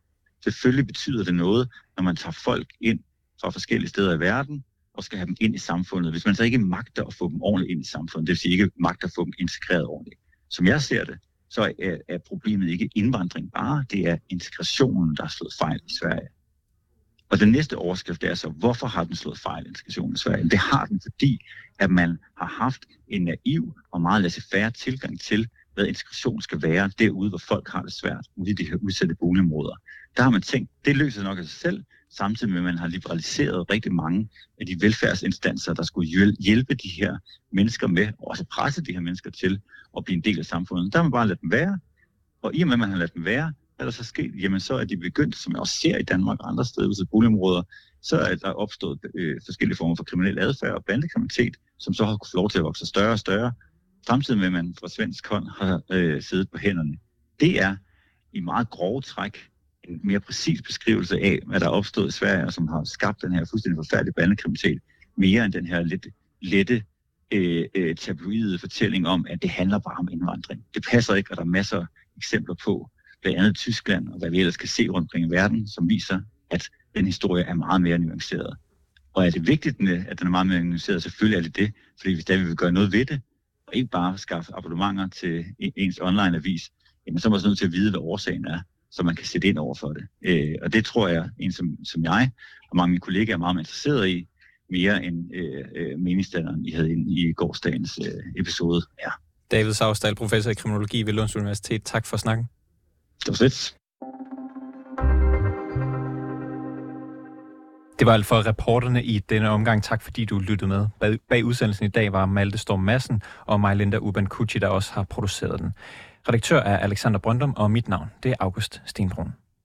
Selvfølgelig 0.44 0.86
betyder 0.86 1.24
det 1.24 1.34
noget, 1.34 1.68
når 1.96 2.04
man 2.04 2.16
tager 2.16 2.36
folk 2.44 2.66
ind 2.80 3.00
fra 3.40 3.50
forskellige 3.50 3.88
steder 3.88 4.14
i 4.14 4.20
verden, 4.20 4.64
og 4.94 5.04
skal 5.04 5.18
have 5.18 5.26
dem 5.26 5.36
ind 5.40 5.54
i 5.54 5.58
samfundet. 5.58 6.12
Hvis 6.12 6.26
man 6.26 6.34
så 6.34 6.44
ikke 6.44 6.58
magter 6.58 7.04
at 7.04 7.14
få 7.14 7.30
dem 7.30 7.42
ordentligt 7.42 7.70
ind 7.70 7.80
i 7.80 7.88
samfundet, 7.88 8.26
det 8.26 8.32
vil 8.32 8.38
sige 8.38 8.52
ikke 8.52 8.70
magter 8.80 9.06
at 9.06 9.12
få 9.14 9.24
dem 9.24 9.32
integreret 9.38 9.86
ordentligt. 9.86 10.20
Som 10.50 10.66
jeg 10.66 10.82
ser 10.82 11.04
det, 11.04 11.18
så 11.50 11.62
er, 11.62 11.96
er 12.08 12.18
problemet 12.18 12.68
ikke 12.68 12.90
indvandring 12.94 13.52
bare, 13.52 13.84
det 13.90 14.00
er 14.08 14.16
integrationen, 14.28 15.16
der 15.16 15.22
har 15.22 15.30
slået 15.30 15.54
fejl 15.58 15.80
i 15.86 15.92
Sverige. 16.00 16.28
Og 17.28 17.40
den 17.40 17.52
næste 17.52 17.76
overskrift 17.76 18.24
er 18.24 18.34
så, 18.34 18.48
hvorfor 18.48 18.86
har 18.86 19.04
den 19.04 19.16
slået 19.16 19.38
fejl 19.38 19.66
integrationen 19.66 20.14
i 20.14 20.18
Sverige? 20.18 20.48
Det 20.48 20.58
har 20.58 20.86
den, 20.86 21.00
fordi 21.00 21.38
at 21.78 21.90
man 21.90 22.18
har 22.38 22.46
haft 22.46 22.86
en 23.08 23.24
naiv 23.24 23.74
og 23.92 24.00
meget 24.00 24.22
laissez-faire 24.22 24.70
tilgang 24.70 25.20
til, 25.20 25.48
hvad 25.74 25.86
integration 25.86 26.42
skal 26.42 26.62
være 26.62 26.90
derude, 26.98 27.28
hvor 27.28 27.38
folk 27.38 27.68
har 27.68 27.82
det 27.82 27.92
svært, 27.92 28.26
ude 28.36 28.50
i 28.50 28.54
de 28.54 28.64
her 28.64 28.76
udsatte 28.76 29.14
boligområder. 29.14 29.76
Der 30.16 30.22
har 30.22 30.30
man 30.30 30.42
tænkt, 30.42 30.70
det 30.84 30.96
løser 30.96 31.22
nok 31.22 31.38
af 31.38 31.44
sig 31.44 31.60
selv, 31.60 31.84
samtidig 32.16 32.52
med, 32.52 32.58
at 32.58 32.64
man 32.64 32.78
har 32.78 32.88
liberaliseret 32.88 33.70
rigtig 33.70 33.92
mange 33.94 34.28
af 34.60 34.66
de 34.66 34.76
velfærdsinstanser, 34.80 35.74
der 35.74 35.82
skulle 35.82 36.08
hjælpe 36.40 36.74
de 36.74 36.88
her 36.88 37.18
mennesker 37.52 37.86
med, 37.86 38.06
og 38.18 38.28
også 38.28 38.44
presse 38.44 38.82
de 38.82 38.92
her 38.92 39.00
mennesker 39.00 39.30
til 39.30 39.60
at 39.96 40.04
blive 40.04 40.16
en 40.16 40.24
del 40.24 40.38
af 40.38 40.44
samfundet. 40.44 40.92
Der 40.92 40.98
har 40.98 41.02
man 41.02 41.12
bare 41.12 41.26
ladet 41.26 41.40
dem 41.40 41.50
være, 41.50 41.78
og 42.42 42.54
i 42.54 42.62
og 42.62 42.68
med, 42.68 42.74
at 42.74 42.78
man 42.78 42.90
har 42.90 42.96
ladet 42.96 43.14
dem 43.14 43.24
være, 43.24 43.52
hvad 43.76 43.86
der 43.86 43.92
så 43.92 44.04
sket? 44.04 44.32
Jamen 44.42 44.60
så 44.60 44.74
er 44.74 44.84
de 44.84 44.96
begyndt, 44.96 45.36
som 45.36 45.52
jeg 45.52 45.60
også 45.60 45.78
ser 45.78 45.98
i 45.98 46.02
Danmark 46.02 46.40
og 46.40 46.48
andre 46.48 46.64
steder, 46.64 47.02
i 47.02 47.06
boligområder, 47.10 47.62
så 48.02 48.18
er 48.18 48.34
der 48.34 48.50
opstået 48.50 48.98
øh, 49.14 49.40
forskellige 49.44 49.76
former 49.76 49.94
for 49.94 50.04
kriminel 50.04 50.38
adfærd 50.38 50.74
og 50.74 50.84
bandekriminalitet, 50.84 51.56
som 51.78 51.94
så 51.94 52.04
har 52.04 52.16
kunnet 52.16 52.30
få 52.30 52.36
lov 52.36 52.50
til 52.50 52.58
at 52.58 52.64
vokse 52.64 52.86
større 52.86 53.12
og 53.12 53.18
større, 53.18 53.52
samtidig 54.06 54.38
med, 54.38 54.46
at 54.46 54.52
man 54.52 54.74
fra 54.80 54.88
svensk 54.88 55.28
hånd 55.28 55.46
har 55.58 55.82
øh, 55.92 56.22
siddet 56.22 56.50
på 56.50 56.58
hænderne. 56.58 56.98
Det 57.40 57.62
er 57.62 57.76
i 58.32 58.40
meget 58.40 58.70
grove 58.70 59.00
træk 59.00 59.50
en 59.88 60.00
mere 60.04 60.20
præcis 60.20 60.62
beskrivelse 60.62 61.20
af, 61.20 61.38
hvad 61.46 61.60
der 61.60 61.66
er 61.66 61.70
opstået 61.70 62.08
i 62.08 62.10
Sverige, 62.10 62.44
og 62.46 62.52
som 62.52 62.68
har 62.68 62.84
skabt 62.84 63.22
den 63.22 63.32
her 63.32 63.44
fuldstændig 63.50 63.76
forfærdelige 63.76 64.14
bandekriminalitet, 64.14 64.82
mere 65.16 65.44
end 65.44 65.52
den 65.52 65.66
her 65.66 65.82
lidt 65.82 66.06
lette 66.42 66.82
øh, 67.30 67.64
øh, 67.74 67.96
tabloide 67.96 68.58
fortælling 68.58 69.08
om, 69.08 69.26
at 69.28 69.42
det 69.42 69.50
handler 69.50 69.78
bare 69.78 69.96
om 69.98 70.08
indvandring. 70.12 70.64
Det 70.74 70.84
passer 70.90 71.14
ikke, 71.14 71.30
og 71.30 71.36
der 71.36 71.42
er 71.42 71.46
masser 71.46 71.80
af 71.80 71.86
eksempler 72.16 72.54
på, 72.64 72.90
blandt 73.22 73.38
andet 73.38 73.56
Tyskland, 73.56 74.08
og 74.08 74.18
hvad 74.18 74.30
vi 74.30 74.38
ellers 74.38 74.56
kan 74.56 74.68
se 74.68 74.88
rundt 74.88 75.04
omkring 75.04 75.26
i 75.26 75.30
verden, 75.30 75.68
som 75.68 75.88
viser, 75.88 76.20
at 76.50 76.68
den 76.94 77.06
historie 77.06 77.44
er 77.44 77.54
meget 77.54 77.82
mere 77.82 77.98
nuanceret. 77.98 78.56
Og 79.14 79.26
er 79.26 79.30
det 79.30 79.46
vigtigt, 79.46 79.76
at 79.90 80.18
den 80.18 80.26
er 80.26 80.30
meget 80.30 80.46
mere 80.46 80.64
nuanceret? 80.64 81.02
Selvfølgelig 81.02 81.38
er 81.38 81.42
det 81.42 81.56
det, 81.56 81.72
fordi 82.00 82.14
hvis 82.14 82.24
der 82.24 82.36
vil 82.36 82.56
gøre 82.56 82.72
noget 82.72 82.92
ved 82.92 83.04
det, 83.04 83.20
og 83.66 83.76
ikke 83.76 83.88
bare 83.88 84.18
skaffe 84.18 84.52
abonnementer 84.56 85.08
til 85.08 85.44
e-, 85.62 85.72
ens 85.76 85.98
online-avis, 86.02 86.70
jamen 87.06 87.18
så 87.18 87.28
er 87.28 87.30
man 87.30 87.34
også 87.34 87.48
nødt 87.48 87.58
til 87.58 87.66
at 87.66 87.72
vide, 87.72 87.90
hvad 87.90 88.00
årsagen 88.00 88.46
er, 88.46 88.60
så 88.96 89.02
man 89.02 89.16
kan 89.16 89.26
sætte 89.26 89.48
ind 89.48 89.58
over 89.58 89.74
for 89.74 89.92
det. 89.92 90.06
Øh, 90.22 90.54
og 90.62 90.72
det 90.72 90.84
tror 90.84 91.08
jeg, 91.08 91.28
en 91.38 91.52
som, 91.52 91.76
som 91.84 92.04
jeg 92.04 92.30
og 92.70 92.76
mange 92.76 92.88
af 92.88 92.90
mine 92.90 93.00
kollegaer 93.00 93.34
er 93.34 93.38
meget 93.38 93.58
interesseret 93.58 94.08
i, 94.08 94.28
mere 94.70 95.04
end 95.04 95.34
øh, 95.34 95.64
øh, 95.76 95.98
meningsdanneren, 95.98 96.66
I 96.66 96.70
havde 96.70 96.92
i 96.92 97.32
gårsdagens 97.32 97.98
øh, 98.06 98.40
episode 98.40 98.82
Ja. 99.00 99.10
David 99.50 99.72
Savsdal, 99.72 100.14
professor 100.14 100.50
i 100.50 100.54
kriminologi 100.54 101.02
ved 101.02 101.12
Lunds 101.12 101.36
Universitet. 101.36 101.82
Tak 101.84 102.06
for 102.06 102.16
snakken. 102.16 102.46
Det 103.20 103.28
var 103.28 103.34
slet. 103.34 103.76
Det 107.98 108.06
var 108.06 108.12
alt 108.12 108.26
for 108.26 108.46
reporterne 108.46 109.04
i 109.04 109.18
denne 109.18 109.48
omgang. 109.50 109.82
Tak 109.82 110.02
fordi 110.02 110.24
du 110.24 110.38
lyttede 110.38 110.68
med. 110.68 110.86
Bag, 111.28 111.44
udsendelsen 111.44 111.86
i 111.86 111.88
dag 111.88 112.12
var 112.12 112.26
Malte 112.26 112.58
Storm 112.58 112.80
Madsen 112.80 113.22
og 113.46 113.60
mig, 113.60 113.76
Linda 113.76 113.98
Uban 113.98 114.26
Kucci, 114.26 114.58
der 114.58 114.68
også 114.68 114.92
har 114.92 115.02
produceret 115.02 115.60
den. 115.60 115.72
Redaktør 116.28 116.60
er 116.60 116.78
Alexander 116.78 117.18
Brøndum, 117.18 117.54
og 117.56 117.70
mit 117.70 117.88
navn 117.88 118.10
det 118.22 118.30
er 118.30 118.36
August 118.40 118.82
Stenbrun. 118.84 119.34